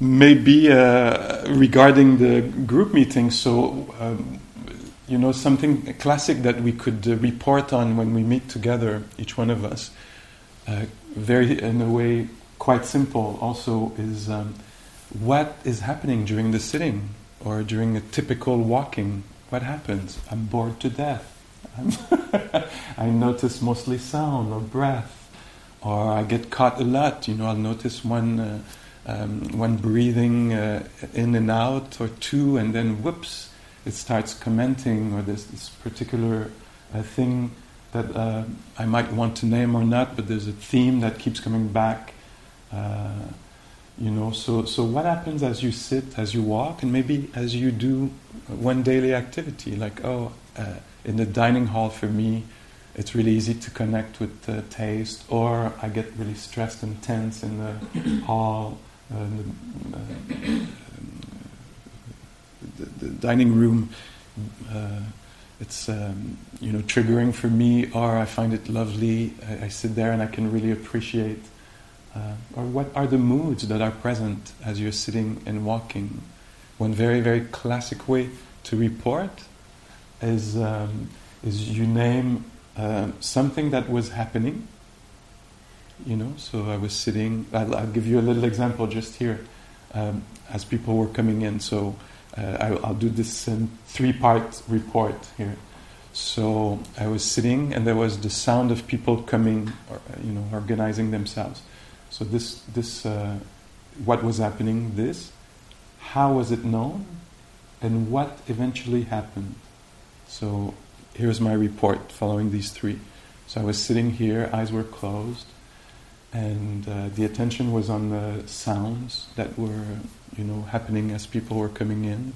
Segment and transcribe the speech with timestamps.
[0.00, 4.38] Maybe uh, regarding the group meeting, so um,
[5.08, 9.36] you know something classic that we could uh, report on when we meet together, each
[9.36, 9.90] one of us.
[10.68, 10.84] Uh,
[11.16, 12.28] very, in a way,
[12.60, 13.38] quite simple.
[13.40, 14.54] Also, is um,
[15.18, 17.10] what is happening during the sitting
[17.44, 19.24] or during a typical walking.
[19.50, 20.18] What happens?
[20.30, 21.34] I'm bored to death.
[22.98, 25.30] I notice mostly sound or breath,
[25.80, 27.28] or I get caught a lot.
[27.28, 28.62] You know, I'll notice one uh,
[29.06, 33.50] um, one breathing uh, in and out, or two, and then whoops,
[33.86, 36.50] it starts commenting, or this this particular
[36.94, 37.52] uh, thing
[37.92, 38.44] that uh,
[38.78, 42.12] I might want to name or not, but there's a theme that keeps coming back.
[42.72, 43.12] Uh,
[43.96, 47.54] you know, so so what happens as you sit, as you walk, and maybe as
[47.54, 48.10] you do
[48.46, 50.74] one daily activity, like oh, uh,
[51.04, 52.44] in the dining hall for me,
[52.94, 57.42] it's really easy to connect with the taste, or I get really stressed and tense
[57.42, 57.72] in the
[58.26, 58.78] hall,
[59.10, 59.44] the,
[62.78, 63.90] the, the, dining room.
[64.70, 65.00] Uh,
[65.60, 69.34] it's um, you know triggering for me, or I find it lovely.
[69.46, 71.42] I, I sit there and I can really appreciate.
[72.14, 76.22] Uh, or what are the moods that are present as you're sitting and walking?
[76.78, 78.30] One very very classic way
[78.64, 79.30] to report
[80.22, 81.10] is um,
[81.42, 82.44] is you name
[82.76, 84.68] uh, something that was happening.
[86.06, 87.46] You know, so I was sitting.
[87.52, 89.40] I'll, I'll give you a little example just here,
[89.94, 91.60] um, as people were coming in.
[91.60, 91.96] So
[92.36, 93.48] uh, I, will do this
[93.86, 95.56] three-part report here.
[96.12, 100.44] So I was sitting, and there was the sound of people coming, or, you know,
[100.52, 101.62] organizing themselves.
[102.10, 103.38] So this, this, uh,
[104.04, 104.96] what was happening?
[104.96, 105.30] This,
[105.98, 107.06] how was it known,
[107.82, 109.54] and what eventually happened?
[110.26, 110.74] So
[111.14, 112.98] here's my report following these three.
[113.46, 115.46] So I was sitting here, eyes were closed,
[116.32, 119.84] and uh, the attention was on the sounds that were,
[120.36, 122.34] you know, happening as people were coming in.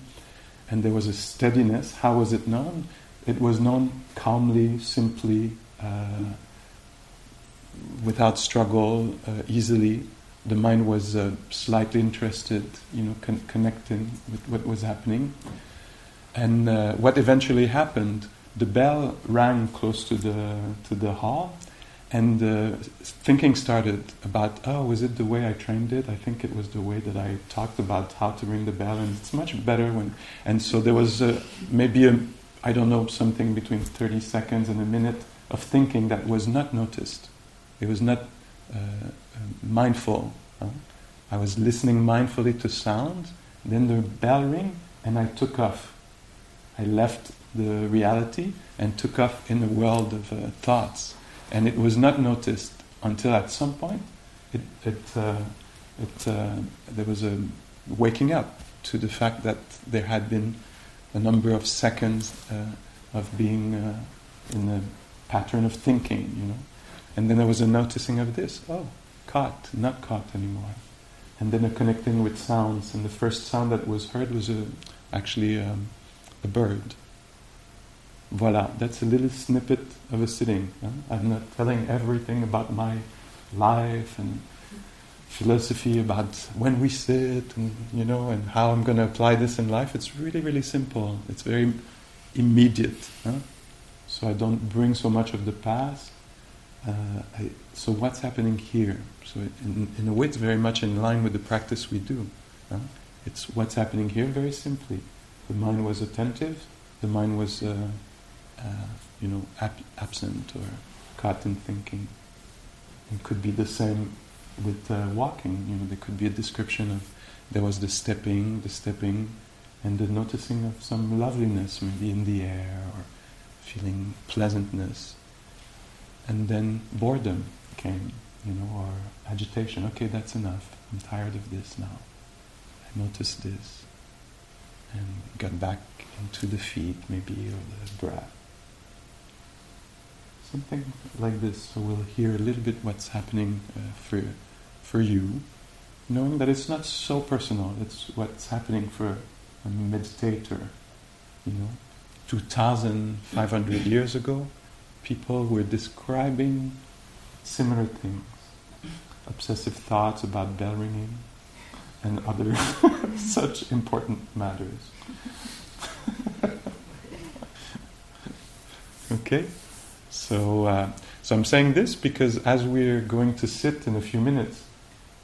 [0.70, 1.96] And there was a steadiness.
[1.96, 2.88] How was it known?
[3.26, 6.24] It was known calmly, simply, uh,
[8.04, 10.04] without struggle, uh, easily.
[10.46, 15.34] The mind was uh, slightly interested, you know, con- connecting with what was happening.
[16.34, 18.26] And uh, what eventually happened,
[18.56, 20.56] the bell rang close to the
[20.88, 21.56] to the hall,
[22.12, 26.08] and uh, thinking started about, oh, was it the way I trained it?
[26.08, 28.98] I think it was the way that I talked about how to ring the bell,
[28.98, 30.14] and it's much better when.
[30.44, 31.40] And so there was uh,
[31.70, 32.18] maybe a,
[32.62, 36.74] I don't know, something between 30 seconds and a minute of thinking that was not
[36.74, 37.28] noticed.
[37.80, 38.20] It was not
[38.74, 40.34] uh, uh mindful.
[40.60, 40.68] Huh?
[41.30, 43.28] I was listening mindfully to sound,
[43.64, 45.92] then the bell ring, and I took off
[46.78, 51.14] I left the reality and took off in a world of uh, thoughts.
[51.52, 54.02] And it was not noticed until at some point
[54.52, 55.36] it, it, uh,
[56.02, 56.56] it, uh,
[56.90, 57.38] there was a
[57.86, 60.56] waking up to the fact that there had been
[61.14, 62.66] a number of seconds uh,
[63.14, 64.00] of being uh,
[64.52, 64.80] in a
[65.28, 66.58] pattern of thinking, you know.
[67.16, 68.88] And then there was a noticing of this oh,
[69.26, 70.74] caught, not caught anymore.
[71.38, 72.94] And then a connecting with sounds.
[72.94, 74.64] And the first sound that was heard was a,
[75.12, 75.60] actually.
[75.60, 75.88] Um,
[76.44, 76.94] a bird.
[78.32, 80.72] Voila, that's a little snippet of a sitting.
[80.80, 80.88] Huh?
[81.10, 82.98] I'm not telling everything about my
[83.54, 84.40] life and
[85.28, 89.58] philosophy about when we sit and you know and how I'm going to apply this
[89.58, 89.94] in life.
[89.94, 91.18] It's really, really simple.
[91.28, 91.72] It's very
[92.34, 93.10] immediate.
[93.24, 93.40] Huh?
[94.06, 96.10] So I don't bring so much of the past.
[96.86, 98.98] Uh, I, so what's happening here?
[99.24, 102.26] So in, in a way, it's very much in line with the practice we do.
[102.70, 102.78] Huh?
[103.24, 105.00] It's what's happening here very simply.
[105.48, 106.64] The mind was attentive.
[107.00, 107.88] The mind was, uh,
[108.62, 108.86] uh,
[109.20, 110.62] you know, ab- absent or
[111.16, 112.08] caught in thinking.
[113.12, 114.12] It could be the same
[114.64, 115.66] with uh, walking.
[115.68, 117.08] You know, there could be a description of
[117.50, 119.30] there was the stepping, the stepping,
[119.84, 123.04] and the noticing of some loveliness, maybe in the air, or
[123.62, 125.14] feeling pleasantness,
[126.28, 127.44] and then boredom
[127.76, 128.12] came,
[128.46, 128.92] you know, or
[129.30, 129.84] agitation.
[129.86, 130.76] Okay, that's enough.
[130.92, 131.98] I'm tired of this now.
[132.86, 133.84] I noticed this
[134.92, 135.06] and
[135.38, 135.78] got back
[136.20, 138.32] into the feet, maybe, or the breath.
[140.52, 144.22] Something like this, so we'll hear a little bit what's happening uh, for,
[144.82, 145.40] for you,
[146.08, 149.16] knowing that it's not so personal, it's what's happening for
[149.64, 150.68] a meditator.
[151.46, 151.68] you know,
[152.28, 154.46] 2,500 years ago,
[155.02, 156.72] people were describing
[157.42, 158.22] similar things
[159.26, 161.18] obsessive thoughts about bell ringing
[162.02, 162.54] and other
[163.16, 164.90] such important matters.
[169.12, 169.46] okay?
[170.12, 170.90] So, uh,
[171.22, 174.62] so I'm saying this because as we're going to sit in a few minutes,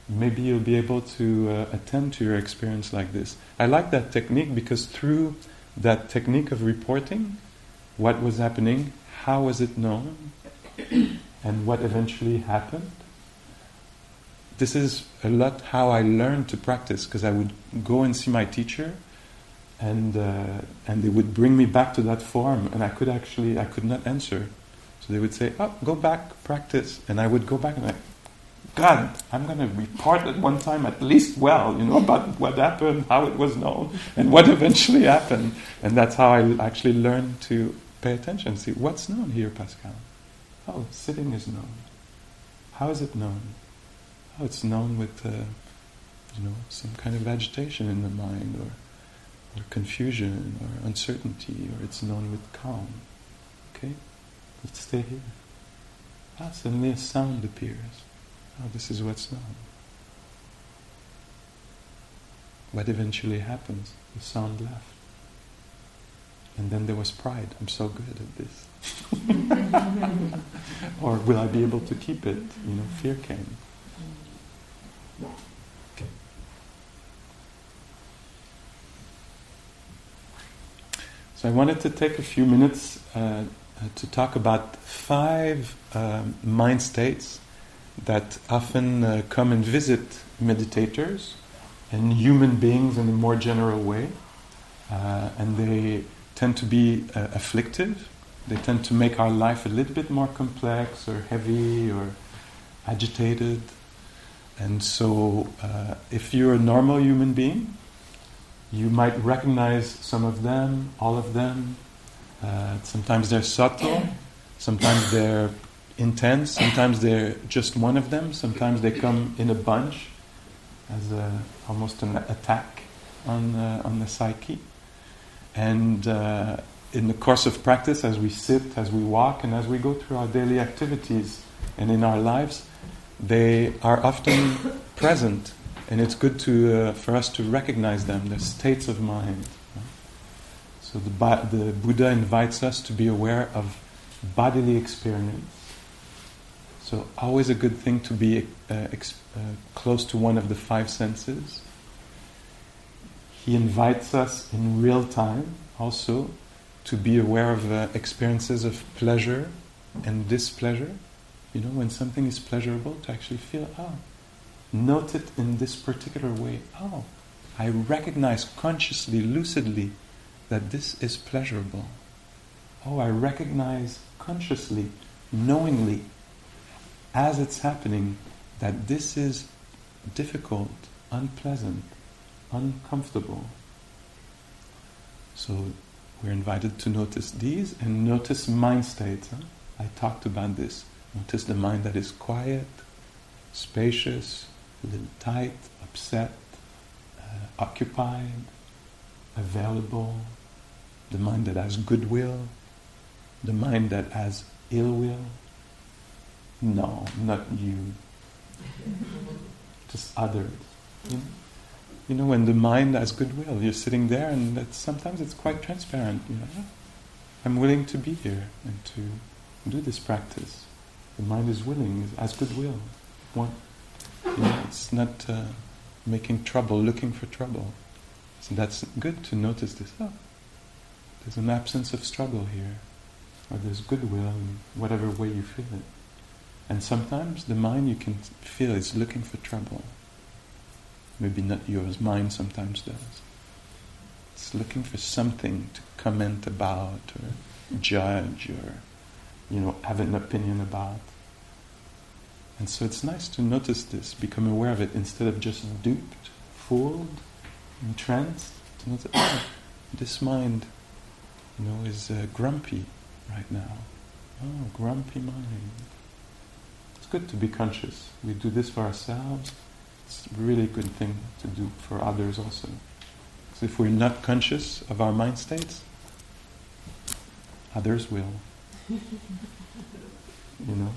[0.09, 3.37] maybe you'll be able to uh, attend to your experience like this.
[3.59, 5.37] I like that technique because through
[5.77, 7.37] that technique of reporting,
[7.99, 8.95] what was happening,
[9.25, 10.33] how was it known,
[10.91, 12.91] and what eventually happened.
[14.57, 17.53] This is a lot how I learned to practice because I would
[17.85, 18.95] go and see my teacher,
[19.79, 23.59] and uh, and they would bring me back to that form, and I could actually
[23.59, 24.49] I could not answer,
[25.09, 27.97] so they would say, "Oh, go back, practice," and I would go back and like,
[28.75, 32.59] God, I'm going to report at one time at least well, you know, about what
[32.59, 35.55] happened, how it was known, and what eventually happened.
[35.83, 38.57] And that's how I actually learned to pay attention.
[38.57, 39.95] See, what's known here, Pascal?
[40.69, 41.73] Oh, sitting is known.
[42.75, 43.41] How is it known?
[44.39, 45.31] Oh, it's known with, uh,
[46.37, 51.83] you know, some kind of agitation in the mind, or, or confusion, or uncertainty, or
[51.85, 52.89] it's known with calm.
[53.75, 53.95] Okay?
[54.65, 55.21] Let's stay here.
[56.53, 58.03] Suddenly a sound appears.
[58.61, 59.55] Oh, this is what's known.
[62.73, 63.93] What eventually happens?
[64.15, 64.93] The sound left.
[66.57, 67.55] And then there was pride.
[67.61, 68.67] I'm so good at this.
[71.03, 72.43] or will I be able to keep it?
[72.67, 73.57] You know, fear came.
[81.39, 83.45] So I wanted to take a few minutes uh,
[83.95, 87.41] to talk about five um, mind states
[88.05, 90.01] that often uh, come and visit
[90.43, 91.35] meditators
[91.91, 94.09] and human beings in a more general way.
[94.91, 96.05] Uh, and they
[96.35, 98.09] tend to be uh, afflictive.
[98.47, 102.11] They tend to make our life a little bit more complex or heavy or
[102.87, 103.61] agitated.
[104.59, 107.77] And so, uh, if you're a normal human being,
[108.73, 111.77] you might recognize some of them, all of them.
[112.43, 114.03] Uh, sometimes they're subtle,
[114.59, 115.51] sometimes they're
[115.99, 116.53] intense.
[116.53, 118.33] Sometimes they're just one of them.
[118.33, 120.07] Sometimes they come in a bunch
[120.91, 122.83] as a, almost an attack
[123.27, 124.59] on uh, on the psyche.
[125.55, 126.59] And uh,
[126.93, 129.93] in the course of practice, as we sit, as we walk, and as we go
[129.93, 131.43] through our daily activities
[131.77, 132.65] and in our lives,
[133.19, 134.57] they are often
[134.95, 135.53] present,
[135.91, 139.49] and it's good to uh, for us to recognize them, the states of mind.
[140.93, 143.77] So the, the Buddha invites us to be aware of
[144.35, 145.45] bodily experience
[146.89, 149.41] so, always a good thing to be uh, ex- uh,
[149.75, 151.61] close to one of the five senses.
[153.45, 156.31] He invites us in real time also
[156.85, 159.51] to be aware of uh, experiences of pleasure
[160.03, 160.97] and displeasure.
[161.53, 163.99] You know, when something is pleasurable, to actually feel, oh,
[164.73, 166.61] note it in this particular way.
[166.81, 167.05] Oh,
[167.59, 169.91] I recognize consciously, lucidly,
[170.49, 171.87] that this is pleasurable.
[172.87, 174.91] Oh, I recognize consciously,
[175.31, 176.03] knowingly,
[177.15, 178.17] as it's happening
[178.61, 179.49] that this is
[180.15, 180.71] difficult,
[181.11, 181.85] unpleasant,
[182.53, 183.45] uncomfortable.
[185.35, 185.73] So
[186.23, 189.29] we're invited to notice these and notice mind states.
[189.31, 189.45] Huh?
[189.79, 190.85] I talked about this.
[191.15, 192.67] Notice the mind that is quiet,
[193.53, 194.47] spacious,
[194.83, 196.33] a little tight, upset,
[197.21, 197.23] uh,
[197.59, 198.45] occupied,
[199.37, 200.17] available,
[201.11, 202.49] the mind that has goodwill,
[203.43, 205.25] the mind that has ill will,
[206.61, 207.93] no, not you.
[209.89, 210.51] Just others.
[211.09, 211.23] You know?
[212.09, 215.63] you know, when the mind has goodwill, you're sitting there, and it's, sometimes it's quite
[215.63, 216.23] transparent.
[216.29, 216.47] You know,
[217.45, 220.65] I'm willing to be here and to do this practice.
[221.17, 222.81] The mind is willing, has goodwill.
[223.37, 223.49] You
[224.25, 225.45] know, it's not uh,
[226.07, 227.73] making trouble, looking for trouble.
[228.41, 229.93] So that's good to notice this.
[230.01, 230.13] Oh,
[231.29, 232.79] there's an absence of struggle here,
[233.51, 235.85] or there's goodwill in whatever way you feel it.
[236.71, 239.83] And sometimes the mind you can feel is looking for trouble.
[241.21, 243.21] Maybe not yours, mine sometimes does.
[244.33, 248.73] It's looking for something to comment about or judge or,
[249.51, 251.01] you know, have an opinion about.
[252.59, 256.31] And so it's nice to notice this, become aware of it instead of just duped,
[256.55, 257.21] fooled,
[257.83, 258.55] entranced.
[258.79, 259.45] To notice, oh,
[259.93, 260.65] this mind,
[261.59, 262.85] you know, is uh, grumpy
[263.31, 263.73] right now.
[264.43, 265.47] Oh, grumpy mind
[266.97, 268.11] It's good to be conscious.
[268.23, 269.53] We do this for ourselves.
[270.07, 272.69] It's a really good thing to do for others also.
[273.55, 275.83] So if we're not conscious of our mind states,
[277.75, 278.33] others will.
[278.89, 279.01] you
[280.67, 280.93] know?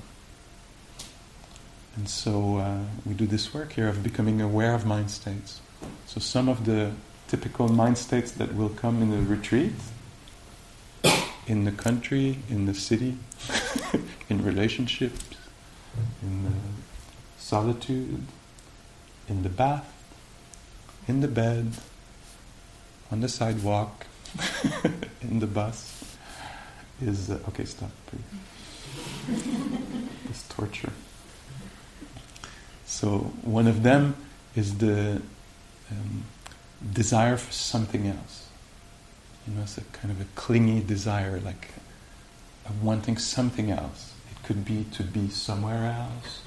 [1.95, 5.59] And so uh, we do this work here of becoming aware of mind states.
[6.05, 6.91] So some of the
[7.27, 9.73] typical mind states that will come in the retreat,
[11.47, 13.17] in the country, in the city,
[14.29, 15.23] in relationships,
[16.21, 16.51] in the
[17.37, 18.23] solitude,
[19.27, 19.91] in the bath,
[21.07, 21.73] in the bed,
[23.11, 24.05] on the sidewalk,
[25.21, 26.15] in the bus,
[27.01, 27.65] is uh, okay.
[27.65, 28.21] Stop, please.
[30.27, 30.93] this torture.
[32.85, 34.15] So one of them
[34.55, 35.21] is the
[35.89, 36.23] um,
[36.93, 38.40] desire for something else.
[39.47, 41.69] You know, it's a kind of a clingy desire, like
[42.65, 44.13] of wanting something else.
[44.31, 46.41] It could be to be somewhere else.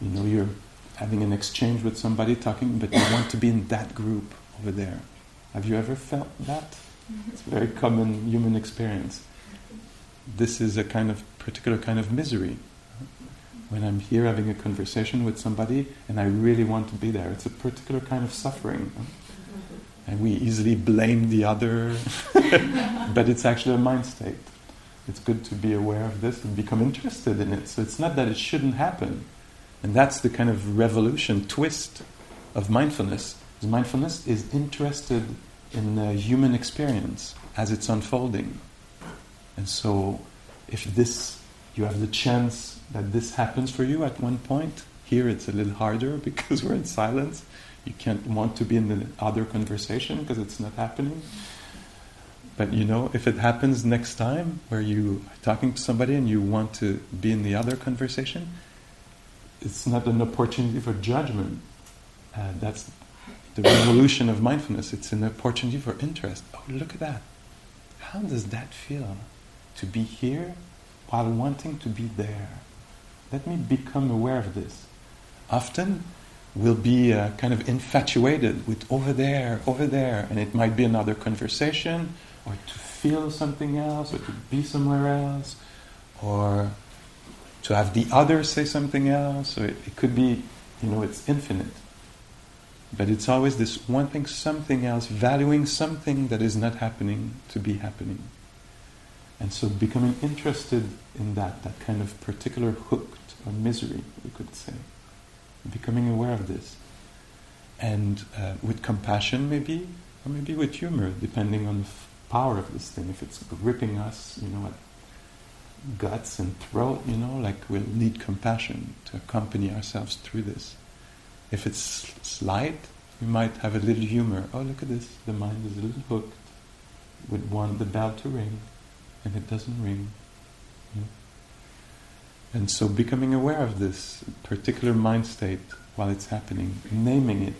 [0.00, 0.48] You know, you're
[0.96, 4.70] having an exchange with somebody talking, but you want to be in that group over
[4.70, 5.00] there.
[5.54, 6.72] Have you ever felt that?
[6.72, 7.30] Mm-hmm.
[7.32, 9.24] It's a very common human experience.
[10.36, 12.56] This is a kind of particular kind of misery.
[13.68, 17.30] When I'm here having a conversation with somebody and I really want to be there,
[17.30, 18.92] it's a particular kind of suffering.
[20.06, 21.96] And we easily blame the other,
[23.14, 24.34] but it's actually a mind state.
[25.08, 27.68] It's good to be aware of this and become interested in it.
[27.68, 29.24] So it's not that it shouldn't happen.
[29.82, 32.02] And that's the kind of revolution, twist
[32.54, 33.36] of mindfulness.
[33.62, 35.22] Mindfulness is interested
[35.72, 38.60] in the human experience as it's unfolding.
[39.56, 40.20] And so,
[40.68, 41.40] if this,
[41.74, 45.52] you have the chance that this happens for you at one point, here it's a
[45.52, 47.44] little harder because we're in silence.
[47.84, 51.22] You can't want to be in the other conversation because it's not happening.
[52.56, 56.28] But you know, if it happens next time where you are talking to somebody and
[56.28, 58.50] you want to be in the other conversation,
[59.60, 61.60] it's not an opportunity for judgment.
[62.36, 62.90] Uh, that's
[63.54, 64.92] the revolution of mindfulness.
[64.92, 66.44] It's an opportunity for interest.
[66.54, 67.22] Oh, look at that.
[67.98, 69.16] How does that feel?
[69.76, 70.54] To be here
[71.08, 72.60] while wanting to be there.
[73.32, 74.86] Let me become aware of this.
[75.50, 76.04] Often
[76.54, 80.84] we'll be uh, kind of infatuated with over there, over there, and it might be
[80.84, 85.56] another conversation, or to feel something else, or to be somewhere else,
[86.22, 86.70] or
[87.62, 90.42] to have the other say something else, or it, it could be,
[90.82, 91.74] you know, it's infinite.
[92.94, 97.74] But it's always this wanting something else, valuing something that is not happening to be
[97.74, 98.18] happening.
[99.40, 100.84] And so becoming interested
[101.18, 104.74] in that, that kind of particular hooked or misery, we could say.
[105.70, 106.76] Becoming aware of this.
[107.80, 109.88] And uh, with compassion, maybe,
[110.24, 113.08] or maybe with humor, depending on the f- power of this thing.
[113.10, 118.20] If it's gripping us, you know, at guts and throat, you know, like we'll need
[118.20, 120.76] compassion to accompany ourselves through this.
[121.50, 121.78] If it's
[122.22, 122.78] slight,
[123.20, 124.48] we might have a little humor.
[124.54, 125.08] Oh, look at this.
[125.26, 126.36] The mind is a little hooked.
[127.28, 128.58] Would want the bell to ring,
[129.24, 130.08] and it doesn't ring.
[132.54, 135.60] And so becoming aware of this particular mind state
[135.96, 137.54] while it's happening, naming it.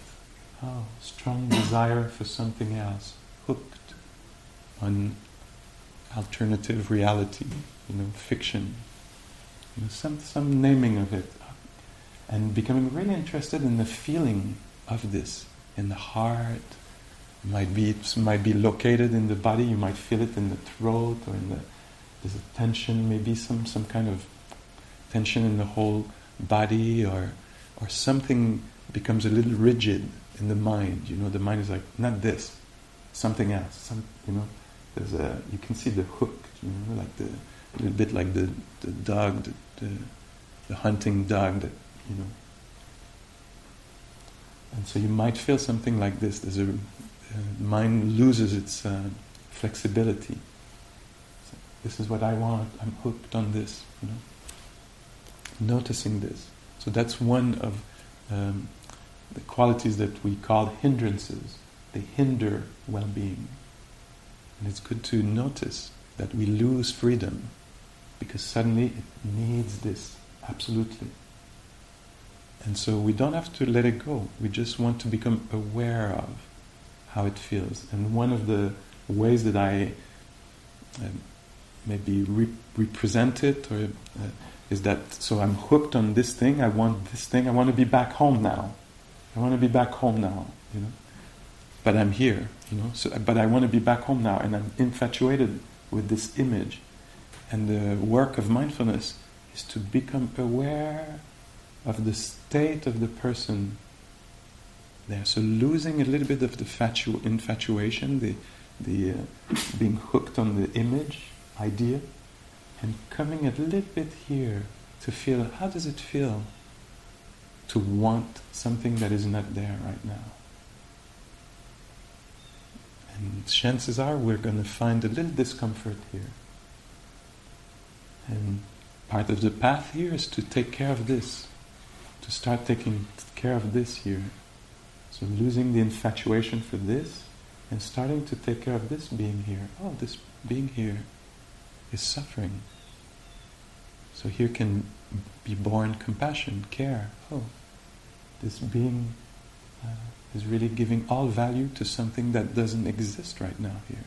[0.63, 3.15] Oh, strong desire for something else,
[3.47, 3.95] hooked
[4.81, 5.17] on
[6.17, 7.47] alternative reality,
[7.89, 8.75] you know, fiction.
[9.77, 11.33] You know, some, some naming of it
[12.33, 14.57] and becoming really interested in the feeling
[14.89, 15.45] of this
[15.77, 16.63] in the heart.
[17.45, 19.65] Might be it might be located in the body.
[19.65, 21.59] You might feel it in the throat or in the
[22.23, 24.25] there's a tension, maybe some some kind of
[25.13, 26.07] tension in the whole
[26.41, 27.33] body, or
[27.81, 30.09] or something becomes a little rigid
[30.41, 31.09] in the mind.
[31.09, 32.57] You know, the mind is like not this,
[33.13, 33.75] something else.
[33.75, 34.47] Some you know,
[34.95, 36.39] there's a you can see the hook.
[36.63, 38.49] You know, like the a little bit like the
[38.81, 39.91] the dog, the, the,
[40.69, 41.73] the hunting dog that
[42.09, 42.31] you know.
[44.75, 46.39] And so you might feel something like this.
[46.39, 49.03] There's a uh, mind loses its uh,
[49.51, 50.39] flexibility.
[51.47, 52.71] So this is what I want.
[52.81, 53.85] I'm hooked on this.
[54.03, 54.15] You know,
[55.67, 56.49] noticing this.
[56.79, 57.83] So that's one of
[58.31, 58.69] um,
[59.33, 61.59] the qualities that we call hindrances.
[61.93, 63.49] They hinder well-being,
[64.59, 67.49] and it's good to notice that we lose freedom
[68.19, 70.17] because suddenly it needs this
[70.49, 71.09] absolutely.
[72.65, 74.29] And so we don't have to let it go.
[74.41, 76.47] We just want to become aware of
[77.11, 77.87] how it feels.
[77.93, 78.73] And one of the
[79.09, 79.93] ways that I
[81.01, 81.21] um,
[81.85, 84.29] maybe re- represent it or, uh,
[84.73, 86.63] is that so I'm hooked on this thing.
[86.63, 87.47] I want this thing.
[87.47, 88.75] I want to be back home now.
[89.37, 90.47] I want to be back home now.
[90.75, 90.93] You know,
[91.85, 92.49] but I'm here.
[92.71, 95.61] You know, so but I want to be back home now, and I'm infatuated
[95.91, 96.81] with this image.
[97.51, 99.19] And the work of mindfulness
[99.55, 101.21] is to become aware
[101.85, 103.77] of the state of the person
[105.07, 105.27] there.
[105.27, 108.35] So losing a little bit of the fatu- infatuation, the,
[108.81, 109.15] the uh,
[109.79, 111.25] being hooked on the image
[111.61, 112.01] idea
[112.83, 114.65] and coming a little bit here
[115.03, 116.43] to feel how does it feel
[117.69, 120.25] to want something that is not there right now.
[123.15, 126.33] And chances are we're going to find a little discomfort here.
[128.29, 128.61] And
[129.09, 131.47] part of the path here is to take care of this,
[132.23, 134.25] to start taking care of this here.
[135.11, 137.23] So losing the infatuation for this
[137.71, 139.69] and starting to take care of this being here.
[139.83, 140.99] Oh, this being here
[141.93, 142.63] is suffering.
[144.15, 144.87] So here can
[145.45, 147.11] be born compassion, care.
[147.31, 147.43] Oh,
[148.43, 149.15] this being
[149.85, 149.89] uh,
[150.35, 154.05] is really giving all value to something that doesn't exist right now here.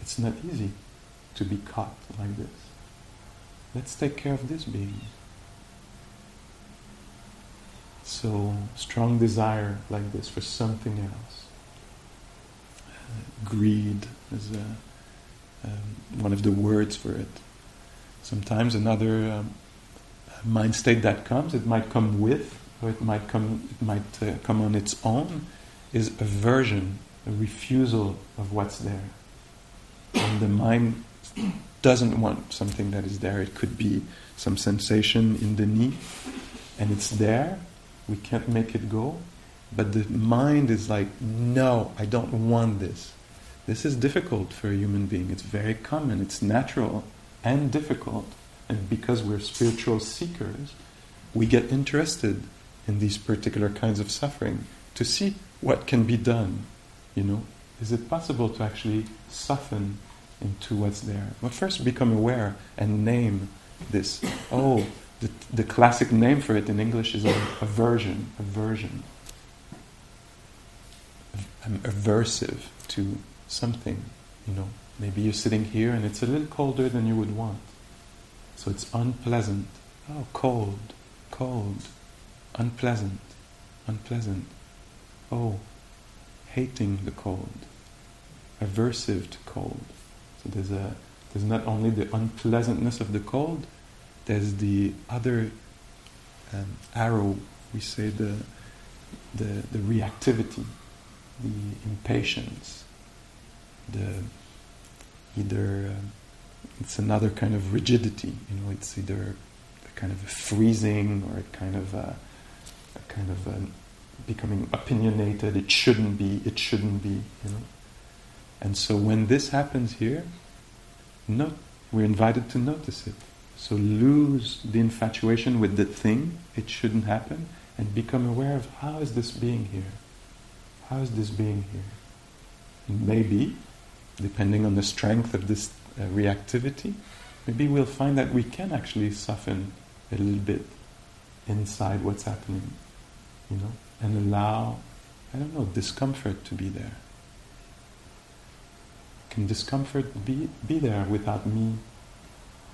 [0.00, 0.70] It's not easy
[1.34, 2.48] to be caught like this.
[3.74, 5.00] Let's take care of this being.
[8.02, 11.46] So strong desire like this for something else.
[12.78, 14.62] Uh, greed is uh,
[15.66, 17.28] um, one of the words for it.
[18.22, 19.54] Sometimes another um,
[20.44, 24.34] mind state that comes, it might come with, or it might come, it might uh,
[24.42, 25.46] come on its own,
[25.92, 29.04] is aversion, a refusal of what's there.
[30.14, 31.04] And the mind
[31.82, 33.40] doesn't want something that is there.
[33.40, 34.02] It could be
[34.36, 35.96] some sensation in the knee,
[36.78, 37.58] and it's there.
[38.08, 39.18] We can't make it go,
[39.74, 43.12] but the mind is like, no, I don't want this.
[43.66, 45.30] This is difficult for a human being.
[45.30, 46.20] It's very common.
[46.20, 47.04] It's natural
[47.42, 48.26] and difficult.
[48.68, 50.74] And because we're spiritual seekers,
[51.34, 52.42] we get interested
[52.86, 56.64] in these particular kinds of suffering to see what can be done.
[57.14, 57.42] You know,
[57.80, 59.98] is it possible to actually soften
[60.40, 61.30] into what's there?
[61.40, 63.48] Well, first become aware and name
[63.90, 64.22] this.
[64.52, 64.86] Oh,
[65.20, 68.30] the, the classic name for it in English is aversion.
[68.38, 69.02] Aversion.
[71.64, 73.18] I'm aversive to
[73.48, 74.02] something.
[74.46, 77.58] You know, maybe you're sitting here and it's a little colder than you would want.
[78.56, 79.66] So it's unpleasant.
[80.10, 80.78] Oh, cold,
[81.30, 81.76] cold,
[82.54, 83.20] unpleasant,
[83.86, 84.46] unpleasant.
[85.30, 85.58] Oh,
[86.56, 87.66] hating the cold,
[88.62, 89.84] aversive to cold.
[90.42, 90.94] So there's a
[91.32, 93.66] there's not only the unpleasantness of the cold,
[94.24, 95.50] there's the other
[96.54, 97.36] um, arrow.
[97.74, 98.36] We say the
[99.34, 100.64] the the reactivity,
[101.42, 101.50] the
[101.84, 102.84] impatience,
[103.92, 104.22] the
[105.36, 105.92] either.
[105.96, 106.12] Um,
[106.80, 108.34] it's another kind of rigidity.
[108.50, 109.34] You know, it's either
[109.84, 112.16] a kind of a freezing or a kind of a,
[112.94, 113.62] a kind of a
[114.26, 115.56] becoming opinionated.
[115.56, 116.42] It shouldn't be.
[116.44, 117.08] It shouldn't be.
[117.44, 117.62] You know,
[118.60, 120.24] and so when this happens here,
[121.28, 121.56] note
[121.92, 123.14] we're invited to notice it.
[123.56, 126.38] So lose the infatuation with the thing.
[126.56, 129.92] It shouldn't happen, and become aware of how is this being here.
[130.88, 131.82] How is this being here?
[132.88, 133.56] Maybe,
[134.16, 136.94] depending on the strength of this uh, reactivity,
[137.46, 139.72] maybe we'll find that we can actually soften
[140.12, 140.66] a little bit
[141.46, 142.72] inside what's happening,
[143.50, 144.78] you know, and allow,
[145.32, 146.92] I don't know, discomfort to be there.
[149.30, 151.74] Can discomfort be, be there without me